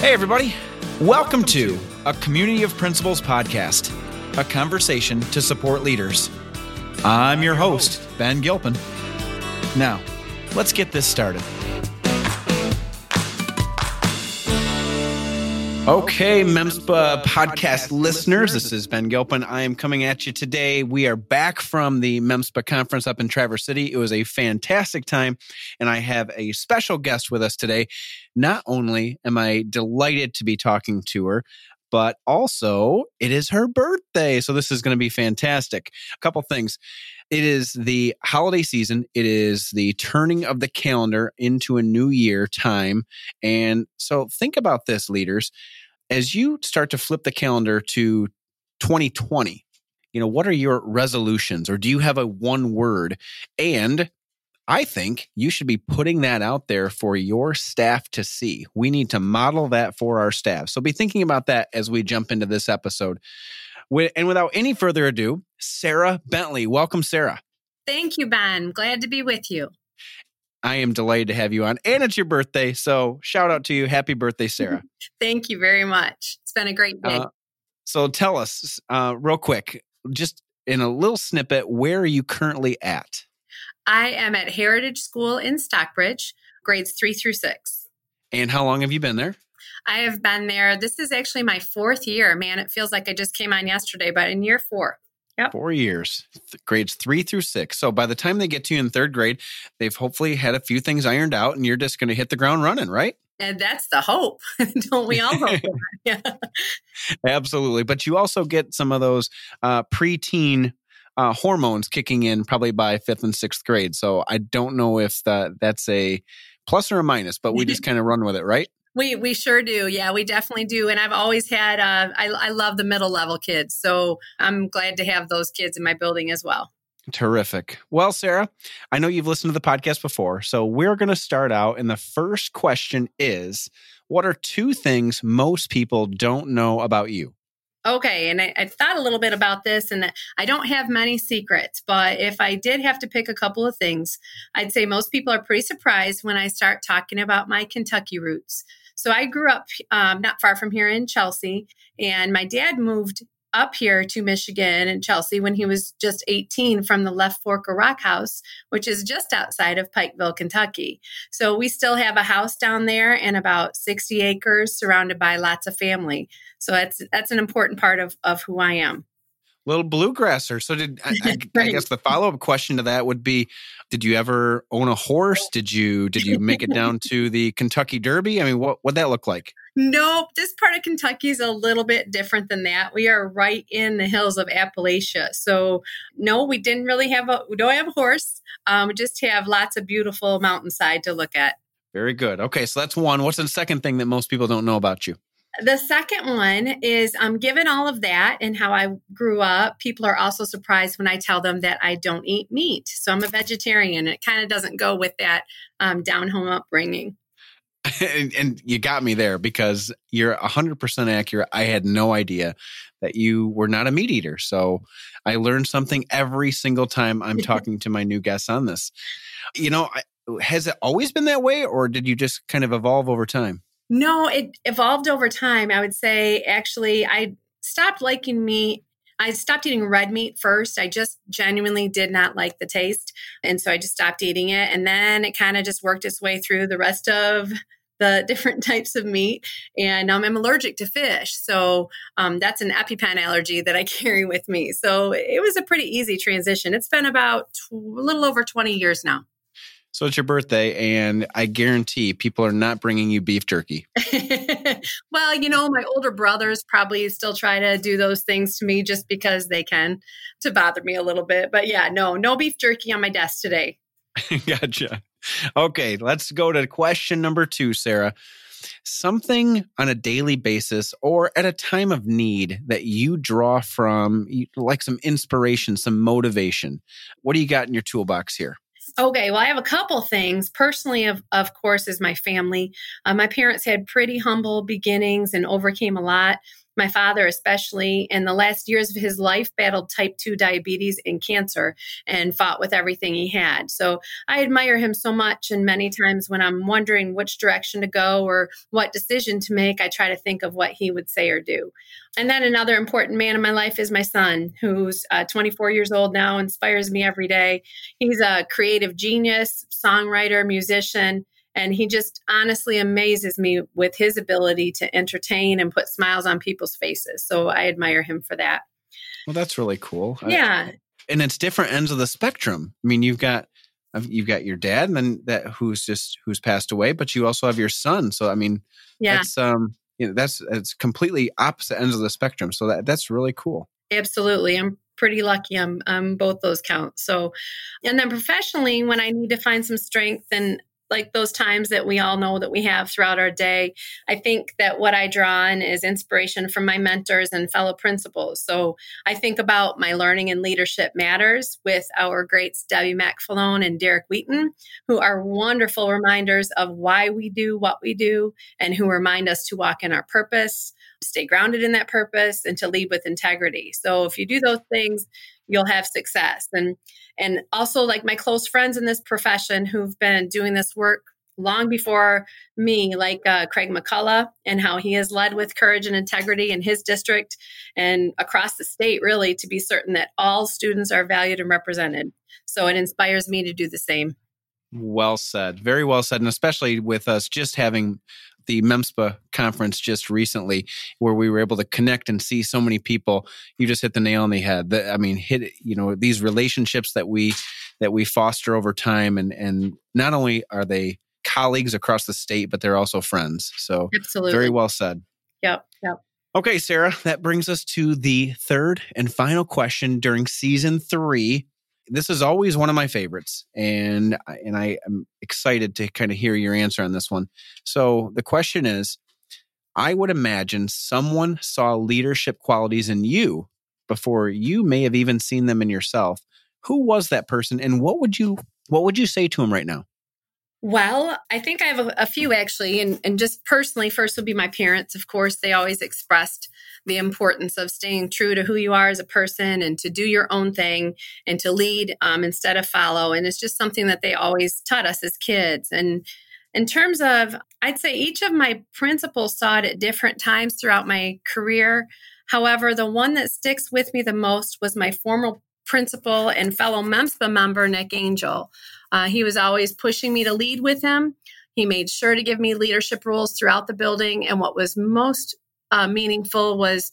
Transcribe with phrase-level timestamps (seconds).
[0.00, 0.54] Hey, everybody.
[0.98, 3.92] Welcome to a Community of Principals podcast,
[4.38, 6.30] a conversation to support leaders.
[7.04, 8.72] I'm your host, Ben Gilpin.
[9.76, 10.00] Now,
[10.54, 11.42] let's get this started.
[15.88, 19.42] Okay, MEMSPA uh, podcast listeners, this is Ben Gilpin.
[19.42, 20.82] I am coming at you today.
[20.82, 23.90] We are back from the MEMSPA conference up in Traverse City.
[23.90, 25.38] It was a fantastic time,
[25.80, 27.88] and I have a special guest with us today.
[28.36, 31.44] Not only am I delighted to be talking to her,
[31.90, 34.40] but also it is her birthday.
[34.40, 35.90] So this is going to be fantastic.
[36.14, 36.78] A couple things.
[37.30, 39.04] It is the holiday season.
[39.14, 43.04] It is the turning of the calendar into a new year time.
[43.42, 45.52] And so think about this, leaders.
[46.10, 48.26] As you start to flip the calendar to
[48.80, 49.64] 2020,
[50.12, 53.16] you know, what are your resolutions or do you have a one word?
[53.58, 54.10] And
[54.68, 58.66] I think you should be putting that out there for your staff to see.
[58.74, 60.68] We need to model that for our staff.
[60.68, 63.18] So be thinking about that as we jump into this episode.
[64.14, 66.66] And without any further ado, Sarah Bentley.
[66.66, 67.40] Welcome, Sarah.
[67.86, 68.70] Thank you, Ben.
[68.70, 69.70] Glad to be with you.
[70.62, 71.78] I am delighted to have you on.
[71.84, 72.72] And it's your birthday.
[72.72, 73.86] So shout out to you.
[73.86, 74.82] Happy birthday, Sarah.
[75.20, 76.38] Thank you very much.
[76.42, 77.16] It's been a great day.
[77.16, 77.26] Uh,
[77.84, 82.80] so tell us, uh, real quick, just in a little snippet, where are you currently
[82.82, 83.24] at?
[83.90, 87.88] I am at Heritage School in Stockbridge, grades three through six.
[88.30, 89.34] And how long have you been there?
[89.84, 90.76] I have been there.
[90.76, 92.36] This is actually my fourth year.
[92.36, 94.98] Man, it feels like I just came on yesterday, but in year four.
[95.38, 95.50] Yep.
[95.50, 97.78] Four years, th- grades three through six.
[97.78, 99.40] So by the time they get to you in third grade,
[99.80, 102.36] they've hopefully had a few things ironed out and you're just going to hit the
[102.36, 103.16] ground running, right?
[103.40, 104.40] And that's the hope.
[104.90, 105.60] Don't we all hope?
[106.04, 106.20] yeah.
[107.26, 107.82] Absolutely.
[107.82, 109.30] But you also get some of those
[109.62, 110.74] uh, preteen
[111.20, 113.94] uh, hormones kicking in probably by fifth and sixth grade.
[113.94, 116.22] So I don't know if that that's a
[116.66, 118.68] plus or a minus, but we just kind of run with it, right?
[118.94, 119.86] We we sure do.
[119.86, 120.88] Yeah, we definitely do.
[120.88, 121.78] And I've always had.
[121.78, 125.76] Uh, I I love the middle level kids, so I'm glad to have those kids
[125.76, 126.72] in my building as well.
[127.12, 127.78] Terrific.
[127.90, 128.48] Well, Sarah,
[128.90, 131.78] I know you've listened to the podcast before, so we're going to start out.
[131.78, 133.68] And the first question is,
[134.08, 137.34] what are two things most people don't know about you?
[137.86, 141.16] Okay, and I, I, thought a little bit about this, and I don't have many
[141.16, 144.18] secrets, but if I did have to pick a couple of things,
[144.54, 148.64] I'd say most people are pretty surprised when I start talking about my Kentucky roots.
[148.96, 151.68] So I grew up um, not far from here in Chelsea,
[151.98, 153.22] and my dad moved
[153.52, 157.68] up here to Michigan and Chelsea when he was just 18 from the Left Fork
[157.68, 161.00] of Rock House, which is just outside of Pikeville, Kentucky.
[161.30, 165.66] So we still have a house down there and about 60 acres surrounded by lots
[165.66, 166.28] of family.
[166.58, 169.04] So that's that's an important part of, of who I am
[169.66, 170.62] little bluegrasser.
[170.62, 171.68] So did I, I, right.
[171.68, 173.48] I guess the follow up question to that would be:
[173.90, 175.48] Did you ever own a horse?
[175.50, 178.40] Did you did you make it down to the Kentucky Derby?
[178.40, 179.54] I mean, what what that look like?
[179.76, 180.28] Nope.
[180.36, 182.92] This part of Kentucky is a little bit different than that.
[182.94, 185.28] We are right in the hills of Appalachia.
[185.32, 185.82] So
[186.16, 188.40] no, we didn't really have a we don't have a horse.
[188.66, 191.56] Um, we just have lots of beautiful mountainside to look at.
[191.92, 192.40] Very good.
[192.40, 193.22] Okay, so that's one.
[193.22, 195.16] What's the second thing that most people don't know about you?
[195.62, 200.06] The second one is um, given all of that and how I grew up, people
[200.06, 202.88] are also surprised when I tell them that I don't eat meat.
[202.88, 204.06] So I'm a vegetarian.
[204.06, 205.44] It kind of doesn't go with that
[205.80, 207.16] um, down home upbringing.
[208.00, 211.48] and, and, you got me there because you're 100% accurate.
[211.52, 212.54] I had no idea
[213.00, 214.36] that you were not a meat eater.
[214.36, 214.82] So
[215.24, 218.92] I learned something every single time I'm talking to my new guests on this.
[219.54, 219.88] You know,
[220.40, 223.62] has it always been that way or did you just kind of evolve over time?
[223.88, 225.70] No, it evolved over time.
[225.70, 228.84] I would say actually, I stopped liking meat.
[229.20, 230.78] I stopped eating red meat first.
[230.78, 233.12] I just genuinely did not like the taste.
[233.44, 234.70] And so I just stopped eating it.
[234.72, 237.52] And then it kind of just worked its way through the rest of
[237.98, 239.46] the different types of meat.
[239.76, 241.36] And um, I'm allergic to fish.
[241.36, 244.72] So um, that's an EpiPen allergy that I carry with me.
[244.72, 246.72] So it was a pretty easy transition.
[246.72, 249.26] It's been about tw- a little over 20 years now.
[249.92, 253.86] So it's your birthday, and I guarantee people are not bringing you beef jerky.
[255.10, 258.82] well, you know, my older brothers probably still try to do those things to me
[258.82, 259.98] just because they can
[260.42, 261.50] to bother me a little bit.
[261.50, 263.78] But yeah, no, no beef jerky on my desk today.
[264.46, 265.02] gotcha.
[265.56, 268.14] Okay, let's go to question number two, Sarah.
[268.84, 274.28] Something on a daily basis or at a time of need that you draw from,
[274.56, 276.80] like some inspiration, some motivation.
[277.22, 278.56] What do you got in your toolbox here?
[278.98, 280.50] Okay, well, I have a couple things.
[280.50, 282.74] Personally, of, of course, is my family.
[283.04, 286.38] Uh, my parents had pretty humble beginnings and overcame a lot.
[286.76, 291.24] My father, especially in the last years of his life, battled type 2 diabetes and
[291.24, 291.74] cancer
[292.06, 293.70] and fought with everything he had.
[293.70, 295.50] So I admire him so much.
[295.50, 299.80] And many times when I'm wondering which direction to go or what decision to make,
[299.80, 301.70] I try to think of what he would say or do.
[302.16, 305.92] And then another important man in my life is my son, who's uh, 24 years
[305.92, 307.62] old now, inspires me every day.
[307.98, 314.72] He's a creative genius, songwriter, musician and he just honestly amazes me with his ability
[314.72, 317.24] to entertain and put smiles on people's faces.
[317.26, 318.62] So I admire him for that.
[319.26, 320.18] Well, that's really cool.
[320.26, 320.68] Yeah.
[320.68, 322.74] I, and it's different ends of the spectrum.
[322.84, 323.48] I mean, you've got
[324.02, 327.46] you've got your dad and then that who's just who's passed away, but you also
[327.46, 328.12] have your son.
[328.12, 328.62] So I mean,
[329.00, 329.16] yeah.
[329.16, 332.52] that's um you know, that's it's completely opposite ends of the spectrum.
[332.52, 333.68] So that that's really cool.
[333.90, 334.56] Absolutely.
[334.56, 337.04] I'm pretty lucky on, on both those counts.
[337.04, 337.32] So,
[337.84, 341.86] and then professionally, when I need to find some strength and like those times that
[341.86, 343.74] we all know that we have throughout our day.
[344.08, 348.42] I think that what I draw on is inspiration from my mentors and fellow principals.
[348.42, 348.76] So
[349.06, 354.04] I think about my learning and leadership matters with our greats Debbie McFalone and Derek
[354.08, 354.52] Wheaton,
[354.88, 359.46] who are wonderful reminders of why we do what we do and who remind us
[359.46, 360.72] to walk in our purpose,
[361.02, 363.72] stay grounded in that purpose, and to lead with integrity.
[363.72, 365.06] So if you do those things,
[365.50, 366.48] you'll have success.
[366.52, 366.76] And
[367.18, 371.02] and also like my close friends in this profession who've been doing this work
[371.36, 372.26] long before
[372.56, 376.62] me, like uh, Craig McCullough, and how he has led with courage and integrity in
[376.62, 377.36] his district
[377.76, 382.12] and across the state, really, to be certain that all students are valued and represented.
[382.46, 384.16] So it inspires me to do the same.
[384.72, 385.58] Well said.
[385.58, 386.20] Very well said.
[386.20, 388.00] And especially with us just having
[388.46, 390.66] the MEMSPA conference just recently,
[390.98, 393.26] where we were able to connect and see so many people.
[393.58, 394.70] You just hit the nail on the head.
[394.70, 397.34] The, I mean, hit you know these relationships that we
[397.80, 402.50] that we foster over time, and and not only are they colleagues across the state,
[402.50, 403.52] but they're also friends.
[403.56, 405.02] So, absolutely, very well said.
[405.42, 405.96] Yep, yep.
[406.34, 411.46] Okay, Sarah, that brings us to the third and final question during season three
[411.90, 416.16] this is always one of my favorites, and and I am excited to kind of
[416.16, 417.28] hear your answer on this one.
[417.64, 418.98] So the question is,
[419.76, 423.48] I would imagine someone saw leadership qualities in you
[423.88, 426.20] before you may have even seen them in yourself.
[426.64, 428.38] Who was that person, and what would you
[428.68, 429.84] what would you say to him right now?
[430.62, 434.26] Well, I think I have a, a, few actually, and, and just personally, first would
[434.26, 434.94] be my parents.
[434.94, 436.50] Of course, they always expressed
[436.84, 440.02] the importance of staying true to who you are as a person and to do
[440.02, 440.94] your own thing
[441.26, 443.14] and to lead um, instead of follow.
[443.14, 445.70] And it's just something that they always taught us as kids.
[445.72, 446.06] And
[446.52, 450.86] in terms of, I'd say each of my principals saw it at different times throughout
[450.86, 451.86] my career.
[452.28, 456.82] However, the one that sticks with me the most was my former principal and fellow
[456.82, 458.50] MEMSPA member, Nick Angel.
[458.92, 461.14] Uh, he was always pushing me to lead with him.
[461.54, 464.26] He made sure to give me leadership roles throughout the building.
[464.26, 465.36] And what was most
[465.70, 466.90] uh, meaningful was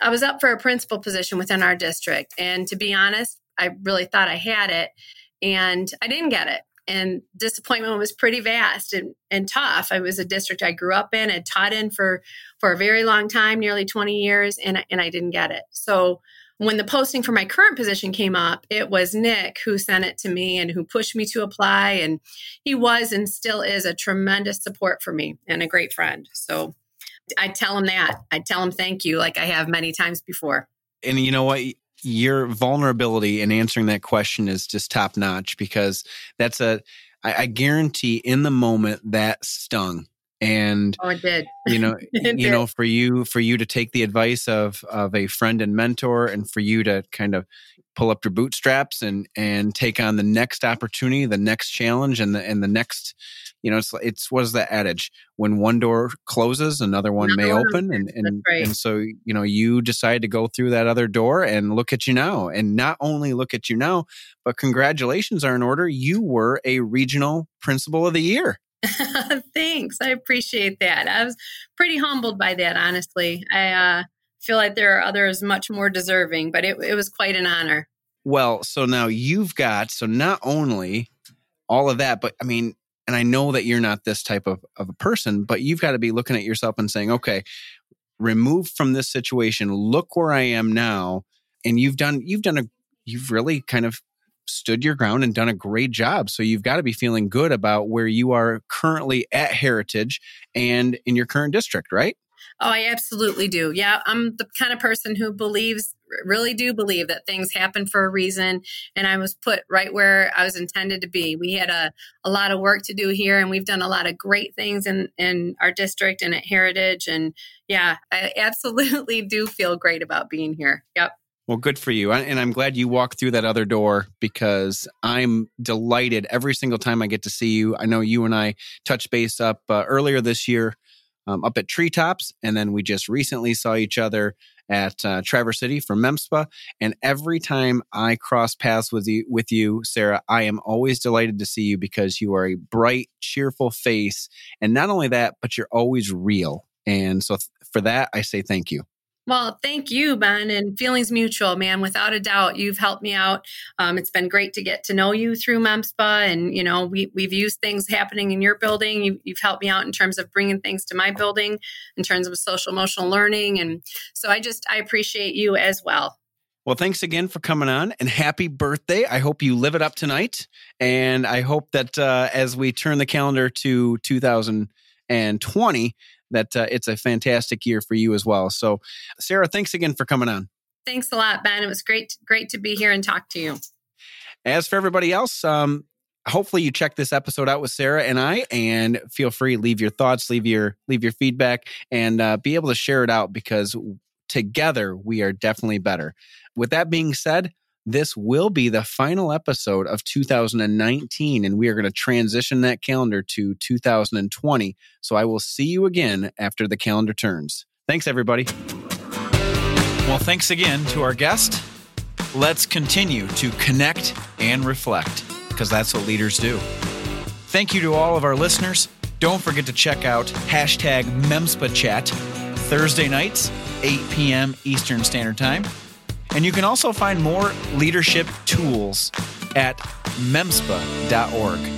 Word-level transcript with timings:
I 0.00 0.10
was 0.10 0.22
up 0.22 0.40
for 0.40 0.50
a 0.50 0.58
principal 0.58 0.98
position 0.98 1.38
within 1.38 1.62
our 1.62 1.74
district. 1.74 2.34
And 2.38 2.66
to 2.68 2.76
be 2.76 2.94
honest, 2.94 3.38
I 3.58 3.70
really 3.82 4.04
thought 4.04 4.28
I 4.28 4.36
had 4.36 4.70
it 4.70 4.90
and 5.42 5.90
I 6.02 6.08
didn't 6.08 6.30
get 6.30 6.48
it. 6.48 6.60
And 6.86 7.22
disappointment 7.36 7.98
was 7.98 8.12
pretty 8.12 8.40
vast 8.40 8.94
and, 8.94 9.14
and 9.30 9.46
tough. 9.46 9.88
I 9.90 10.00
was 10.00 10.18
a 10.18 10.24
district 10.24 10.62
I 10.62 10.72
grew 10.72 10.94
up 10.94 11.12
in 11.12 11.28
and 11.28 11.44
taught 11.44 11.74
in 11.74 11.90
for, 11.90 12.22
for 12.60 12.72
a 12.72 12.78
very 12.78 13.04
long 13.04 13.28
time, 13.28 13.60
nearly 13.60 13.84
20 13.84 14.16
years, 14.16 14.56
and, 14.56 14.82
and 14.90 15.00
I 15.00 15.10
didn't 15.10 15.30
get 15.30 15.50
it. 15.50 15.64
So 15.70 16.22
when 16.58 16.76
the 16.76 16.84
posting 16.84 17.22
for 17.22 17.32
my 17.32 17.44
current 17.44 17.76
position 17.76 18.12
came 18.12 18.36
up, 18.36 18.66
it 18.68 18.90
was 18.90 19.14
Nick 19.14 19.58
who 19.64 19.78
sent 19.78 20.04
it 20.04 20.18
to 20.18 20.28
me 20.28 20.58
and 20.58 20.70
who 20.70 20.84
pushed 20.84 21.14
me 21.14 21.24
to 21.26 21.42
apply. 21.42 21.92
And 21.92 22.20
he 22.64 22.74
was 22.74 23.12
and 23.12 23.28
still 23.28 23.62
is 23.62 23.84
a 23.84 23.94
tremendous 23.94 24.58
support 24.58 25.00
for 25.02 25.12
me 25.12 25.38
and 25.46 25.62
a 25.62 25.68
great 25.68 25.92
friend. 25.92 26.28
So 26.34 26.74
I 27.38 27.48
tell 27.48 27.78
him 27.78 27.86
that. 27.86 28.20
I 28.32 28.40
tell 28.40 28.62
him 28.62 28.72
thank 28.72 29.04
you, 29.04 29.18
like 29.18 29.38
I 29.38 29.44
have 29.44 29.68
many 29.68 29.92
times 29.92 30.20
before. 30.20 30.68
And 31.04 31.18
you 31.20 31.30
know 31.30 31.44
what? 31.44 31.60
Your 32.02 32.46
vulnerability 32.46 33.40
in 33.40 33.52
answering 33.52 33.86
that 33.86 34.02
question 34.02 34.48
is 34.48 34.66
just 34.66 34.90
top 34.90 35.16
notch 35.16 35.56
because 35.56 36.04
that's 36.38 36.60
a, 36.60 36.80
I, 37.22 37.34
I 37.42 37.46
guarantee 37.46 38.16
in 38.16 38.42
the 38.42 38.50
moment 38.50 39.00
that 39.12 39.44
stung 39.44 40.06
and 40.40 40.96
oh 41.02 41.08
it 41.08 41.22
did. 41.22 41.46
you 41.66 41.78
know 41.78 41.96
you 42.12 42.50
know 42.50 42.66
for 42.66 42.84
you 42.84 43.24
for 43.24 43.40
you 43.40 43.56
to 43.56 43.66
take 43.66 43.92
the 43.92 44.02
advice 44.02 44.48
of 44.48 44.84
of 44.84 45.14
a 45.14 45.26
friend 45.26 45.60
and 45.60 45.74
mentor 45.74 46.26
and 46.26 46.50
for 46.50 46.60
you 46.60 46.82
to 46.84 47.02
kind 47.12 47.34
of 47.34 47.46
pull 47.96 48.10
up 48.10 48.24
your 48.24 48.30
bootstraps 48.30 49.02
and 49.02 49.28
and 49.36 49.74
take 49.74 49.98
on 49.98 50.16
the 50.16 50.22
next 50.22 50.64
opportunity 50.64 51.26
the 51.26 51.36
next 51.36 51.70
challenge 51.70 52.20
and 52.20 52.34
the 52.34 52.48
and 52.48 52.62
the 52.62 52.68
next 52.68 53.14
you 53.62 53.70
know 53.70 53.78
it's 53.78 53.92
it's 54.02 54.30
what 54.30 54.44
is 54.44 54.52
that 54.52 54.70
adage? 54.70 55.10
When 55.36 55.58
one 55.58 55.78
door 55.78 56.10
closes 56.26 56.80
another 56.80 57.12
one 57.12 57.30
another 57.30 57.48
may 57.48 57.52
one 57.52 57.64
open 57.68 57.92
and 57.92 58.10
and, 58.14 58.42
right. 58.48 58.64
and 58.64 58.76
so 58.76 58.98
you 58.98 59.34
know 59.34 59.42
you 59.42 59.82
decide 59.82 60.22
to 60.22 60.28
go 60.28 60.46
through 60.46 60.70
that 60.70 60.86
other 60.86 61.08
door 61.08 61.42
and 61.42 61.74
look 61.74 61.92
at 61.92 62.06
you 62.06 62.14
now. 62.14 62.48
And 62.48 62.76
not 62.76 62.96
only 63.00 63.32
look 63.34 63.54
at 63.54 63.68
you 63.68 63.76
now 63.76 64.04
but 64.44 64.56
congratulations 64.56 65.44
are 65.44 65.54
in 65.54 65.62
order. 65.62 65.88
You 65.88 66.22
were 66.22 66.60
a 66.64 66.80
regional 66.80 67.48
principal 67.60 68.06
of 68.06 68.14
the 68.14 68.22
year 68.22 68.60
Thanks. 69.54 69.98
I 70.00 70.10
appreciate 70.10 70.78
that. 70.80 71.08
I 71.08 71.24
was 71.24 71.36
pretty 71.76 71.96
humbled 71.96 72.38
by 72.38 72.54
that, 72.54 72.76
honestly. 72.76 73.44
I 73.52 73.72
uh, 73.72 74.02
feel 74.40 74.56
like 74.56 74.76
there 74.76 74.96
are 74.96 75.02
others 75.02 75.42
much 75.42 75.70
more 75.70 75.90
deserving, 75.90 76.52
but 76.52 76.64
it, 76.64 76.76
it 76.82 76.94
was 76.94 77.08
quite 77.08 77.36
an 77.36 77.46
honor. 77.46 77.88
Well, 78.24 78.62
so 78.62 78.84
now 78.84 79.06
you've 79.06 79.54
got, 79.54 79.90
so 79.90 80.06
not 80.06 80.38
only 80.42 81.08
all 81.68 81.90
of 81.90 81.98
that, 81.98 82.20
but 82.20 82.34
I 82.40 82.44
mean, 82.44 82.74
and 83.06 83.16
I 83.16 83.22
know 83.22 83.52
that 83.52 83.64
you're 83.64 83.80
not 83.80 84.04
this 84.04 84.22
type 84.22 84.46
of, 84.46 84.64
of 84.76 84.88
a 84.88 84.92
person, 84.92 85.44
but 85.44 85.62
you've 85.62 85.80
got 85.80 85.92
to 85.92 85.98
be 85.98 86.12
looking 86.12 86.36
at 86.36 86.42
yourself 86.42 86.74
and 86.78 86.90
saying, 86.90 87.10
okay, 87.10 87.42
remove 88.18 88.68
from 88.68 88.92
this 88.92 89.08
situation, 89.08 89.72
look 89.72 90.14
where 90.14 90.32
I 90.32 90.42
am 90.42 90.72
now. 90.72 91.24
And 91.64 91.80
you've 91.80 91.96
done, 91.96 92.20
you've 92.24 92.42
done 92.42 92.58
a, 92.58 92.64
you've 93.04 93.30
really 93.30 93.62
kind 93.62 93.86
of 93.86 94.02
stood 94.48 94.84
your 94.84 94.94
ground 94.94 95.24
and 95.24 95.34
done 95.34 95.48
a 95.48 95.54
great 95.54 95.90
job. 95.90 96.30
So 96.30 96.42
you've 96.42 96.62
got 96.62 96.76
to 96.76 96.82
be 96.82 96.92
feeling 96.92 97.28
good 97.28 97.52
about 97.52 97.88
where 97.88 98.06
you 98.06 98.32
are 98.32 98.62
currently 98.68 99.26
at 99.32 99.52
Heritage 99.52 100.20
and 100.54 100.98
in 101.06 101.16
your 101.16 101.26
current 101.26 101.52
district, 101.52 101.92
right? 101.92 102.16
Oh, 102.60 102.70
I 102.70 102.86
absolutely 102.86 103.46
do. 103.46 103.70
Yeah, 103.72 104.00
I'm 104.04 104.36
the 104.36 104.46
kind 104.58 104.72
of 104.72 104.80
person 104.80 105.14
who 105.14 105.32
believes, 105.32 105.94
really 106.24 106.54
do 106.54 106.74
believe 106.74 107.06
that 107.06 107.24
things 107.24 107.52
happen 107.54 107.86
for 107.86 108.04
a 108.04 108.08
reason. 108.08 108.62
And 108.96 109.06
I 109.06 109.16
was 109.16 109.34
put 109.34 109.60
right 109.70 109.92
where 109.92 110.32
I 110.36 110.42
was 110.42 110.56
intended 110.56 111.00
to 111.02 111.08
be. 111.08 111.36
We 111.36 111.52
had 111.52 111.70
a, 111.70 111.92
a 112.24 112.30
lot 112.30 112.50
of 112.50 112.58
work 112.58 112.82
to 112.84 112.94
do 112.94 113.10
here, 113.10 113.38
and 113.38 113.48
we've 113.48 113.64
done 113.64 113.82
a 113.82 113.88
lot 113.88 114.08
of 114.08 114.18
great 114.18 114.56
things 114.56 114.86
in, 114.86 115.08
in 115.18 115.54
our 115.60 115.70
district 115.70 116.20
and 116.20 116.34
at 116.34 116.46
Heritage. 116.46 117.06
And 117.06 117.32
yeah, 117.68 117.98
I 118.10 118.32
absolutely 118.36 119.22
do 119.22 119.46
feel 119.46 119.76
great 119.76 120.02
about 120.02 120.30
being 120.30 120.54
here. 120.54 120.84
Yep. 120.96 121.12
Well, 121.48 121.56
good 121.56 121.78
for 121.78 121.92
you. 121.92 122.12
And 122.12 122.38
I'm 122.38 122.52
glad 122.52 122.76
you 122.76 122.88
walked 122.88 123.18
through 123.18 123.30
that 123.30 123.46
other 123.46 123.64
door 123.64 124.08
because 124.20 124.86
I'm 125.02 125.48
delighted 125.60 126.26
every 126.28 126.54
single 126.54 126.78
time 126.78 127.00
I 127.00 127.06
get 127.06 127.22
to 127.22 127.30
see 127.30 127.56
you. 127.56 127.74
I 127.74 127.86
know 127.86 128.00
you 128.00 128.26
and 128.26 128.34
I 128.34 128.54
touched 128.84 129.10
base 129.10 129.40
up 129.40 129.62
uh, 129.70 129.84
earlier 129.88 130.20
this 130.20 130.46
year 130.46 130.74
um, 131.26 131.42
up 131.44 131.56
at 131.56 131.66
Treetops. 131.66 132.34
And 132.42 132.54
then 132.54 132.72
we 132.72 132.82
just 132.82 133.08
recently 133.08 133.54
saw 133.54 133.76
each 133.76 133.96
other 133.96 134.34
at 134.68 135.02
uh, 135.06 135.22
Traverse 135.24 135.58
City 135.58 135.80
for 135.80 135.96
MEMSPA. 135.96 136.48
And 136.82 136.94
every 137.02 137.40
time 137.40 137.82
I 137.94 138.16
cross 138.16 138.54
paths 138.54 138.92
with 138.92 139.06
you, 139.06 139.24
with 139.26 139.50
you, 139.50 139.80
Sarah, 139.84 140.20
I 140.28 140.42
am 140.42 140.60
always 140.66 141.00
delighted 141.00 141.38
to 141.38 141.46
see 141.46 141.62
you 141.62 141.78
because 141.78 142.20
you 142.20 142.34
are 142.34 142.46
a 142.46 142.56
bright, 142.56 143.08
cheerful 143.20 143.70
face. 143.70 144.28
And 144.60 144.74
not 144.74 144.90
only 144.90 145.08
that, 145.08 145.36
but 145.40 145.56
you're 145.56 145.68
always 145.72 146.12
real. 146.12 146.66
And 146.84 147.24
so 147.24 147.36
th- 147.36 147.48
for 147.72 147.80
that, 147.80 148.10
I 148.12 148.20
say 148.20 148.42
thank 148.42 148.70
you. 148.70 148.82
Well, 149.28 149.58
thank 149.62 149.90
you, 149.90 150.16
Ben, 150.16 150.48
and 150.48 150.78
feelings 150.78 151.12
mutual, 151.12 151.54
man. 151.54 151.82
Without 151.82 152.14
a 152.14 152.20
doubt, 152.20 152.56
you've 152.56 152.78
helped 152.78 153.02
me 153.02 153.12
out. 153.12 153.44
Um, 153.78 153.98
it's 153.98 154.08
been 154.08 154.26
great 154.26 154.54
to 154.54 154.62
get 154.62 154.84
to 154.84 154.94
know 154.94 155.12
you 155.12 155.36
through 155.36 155.58
MEMSPA, 155.60 156.32
and 156.32 156.56
you 156.56 156.64
know 156.64 156.86
we 156.86 157.12
we've 157.14 157.34
used 157.34 157.60
things 157.60 157.90
happening 157.90 158.30
in 158.30 158.40
your 158.40 158.54
building. 158.54 159.04
You, 159.04 159.20
you've 159.24 159.40
helped 159.42 159.62
me 159.62 159.68
out 159.68 159.84
in 159.84 159.92
terms 159.92 160.16
of 160.16 160.32
bringing 160.32 160.62
things 160.62 160.82
to 160.86 160.94
my 160.94 161.10
building, 161.10 161.58
in 161.98 162.04
terms 162.04 162.26
of 162.26 162.38
social 162.38 162.72
emotional 162.72 163.10
learning, 163.10 163.60
and 163.60 163.82
so 164.14 164.30
I 164.30 164.40
just 164.40 164.64
I 164.70 164.78
appreciate 164.78 165.34
you 165.34 165.56
as 165.56 165.82
well. 165.84 166.16
Well, 166.64 166.76
thanks 166.76 167.02
again 167.02 167.28
for 167.28 167.40
coming 167.40 167.68
on 167.68 167.92
and 168.00 168.08
happy 168.08 168.48
birthday. 168.48 169.04
I 169.04 169.18
hope 169.18 169.42
you 169.42 169.56
live 169.56 169.74
it 169.74 169.82
up 169.82 169.94
tonight. 169.94 170.48
And 170.80 171.26
I 171.26 171.42
hope 171.42 171.72
that 171.72 171.98
uh, 171.98 172.30
as 172.32 172.56
we 172.56 172.72
turn 172.72 172.96
the 172.96 173.04
calendar 173.04 173.50
to 173.50 173.98
2020, 173.98 175.96
that 176.30 176.54
uh, 176.56 176.66
it's 176.70 176.88
a 176.88 176.96
fantastic 176.96 177.64
year 177.66 177.80
for 177.80 177.94
you 177.94 178.14
as 178.14 178.24
well. 178.24 178.50
So, 178.50 178.80
Sarah, 179.18 179.48
thanks 179.48 179.74
again 179.74 179.94
for 179.94 180.04
coming 180.04 180.28
on. 180.28 180.48
Thanks 180.86 181.12
a 181.12 181.16
lot, 181.16 181.44
Ben. 181.44 181.62
It 181.62 181.66
was 181.66 181.82
great, 181.82 182.16
great 182.24 182.48
to 182.50 182.58
be 182.58 182.74
here 182.74 182.92
and 182.92 183.04
talk 183.04 183.28
to 183.30 183.38
you. 183.38 183.58
As 184.44 184.66
for 184.66 184.76
everybody 184.76 185.12
else, 185.12 185.44
um, 185.44 185.84
hopefully 186.26 186.62
you 186.62 186.70
check 186.70 186.96
this 186.96 187.12
episode 187.12 187.48
out 187.48 187.60
with 187.60 187.70
Sarah 187.70 188.04
and 188.04 188.18
I, 188.18 188.46
and 188.50 189.00
feel 189.10 189.30
free 189.30 189.56
leave 189.56 189.80
your 189.80 189.90
thoughts, 189.90 190.30
leave 190.30 190.46
your 190.46 190.76
leave 190.86 191.02
your 191.02 191.12
feedback, 191.12 191.68
and 191.90 192.20
uh, 192.20 192.36
be 192.36 192.54
able 192.54 192.68
to 192.68 192.74
share 192.74 193.04
it 193.04 193.10
out 193.10 193.32
because 193.32 193.76
together 194.28 194.96
we 194.96 195.22
are 195.22 195.32
definitely 195.32 195.78
better. 195.78 196.14
With 196.54 196.70
that 196.70 196.90
being 196.90 197.14
said, 197.14 197.52
this 197.92 198.16
will 198.16 198.50
be 198.50 198.68
the 198.68 198.84
final 198.84 199.32
episode 199.32 199.86
of 199.86 200.04
2019, 200.04 201.44
and 201.44 201.56
we 201.56 201.68
are 201.68 201.74
going 201.74 201.84
to 201.84 201.90
transition 201.90 202.60
that 202.60 202.82
calendar 202.82 203.22
to 203.22 203.54
2020. 203.54 204.76
So 205.00 205.16
I 205.16 205.24
will 205.24 205.40
see 205.40 205.64
you 205.64 205.86
again 205.86 206.30
after 206.38 206.68
the 206.68 206.76
calendar 206.76 207.14
turns. 207.14 207.64
Thanks, 207.86 208.06
everybody. 208.06 208.46
Well, 210.06 210.18
thanks 210.18 210.50
again 210.50 210.84
to 210.86 211.02
our 211.02 211.14
guest. 211.14 211.62
Let's 212.34 212.66
continue 212.66 213.26
to 213.28 213.50
connect 213.52 214.14
and 214.38 214.64
reflect 214.64 215.24
because 215.48 215.70
that's 215.70 215.94
what 215.94 216.06
leaders 216.06 216.36
do. 216.36 216.58
Thank 217.48 217.72
you 217.72 217.80
to 217.80 217.94
all 217.94 218.16
of 218.16 218.24
our 218.24 218.36
listeners. 218.36 218.88
Don't 219.20 219.42
forget 219.42 219.66
to 219.66 219.72
check 219.72 220.04
out 220.04 220.26
hashtag 220.26 221.04
MEMSPA 221.22 221.74
chat 221.74 222.08
Thursday 222.68 223.08
nights, 223.08 223.50
8 223.82 224.00
p.m. 224.10 224.54
Eastern 224.64 225.02
Standard 225.02 225.38
Time. 225.38 225.64
And 226.38 226.46
you 226.46 226.52
can 226.52 226.62
also 226.62 226.92
find 226.92 227.20
more 227.20 227.50
leadership 227.74 228.28
tools 228.46 229.10
at 229.56 229.76
memspa.org. 230.30 231.77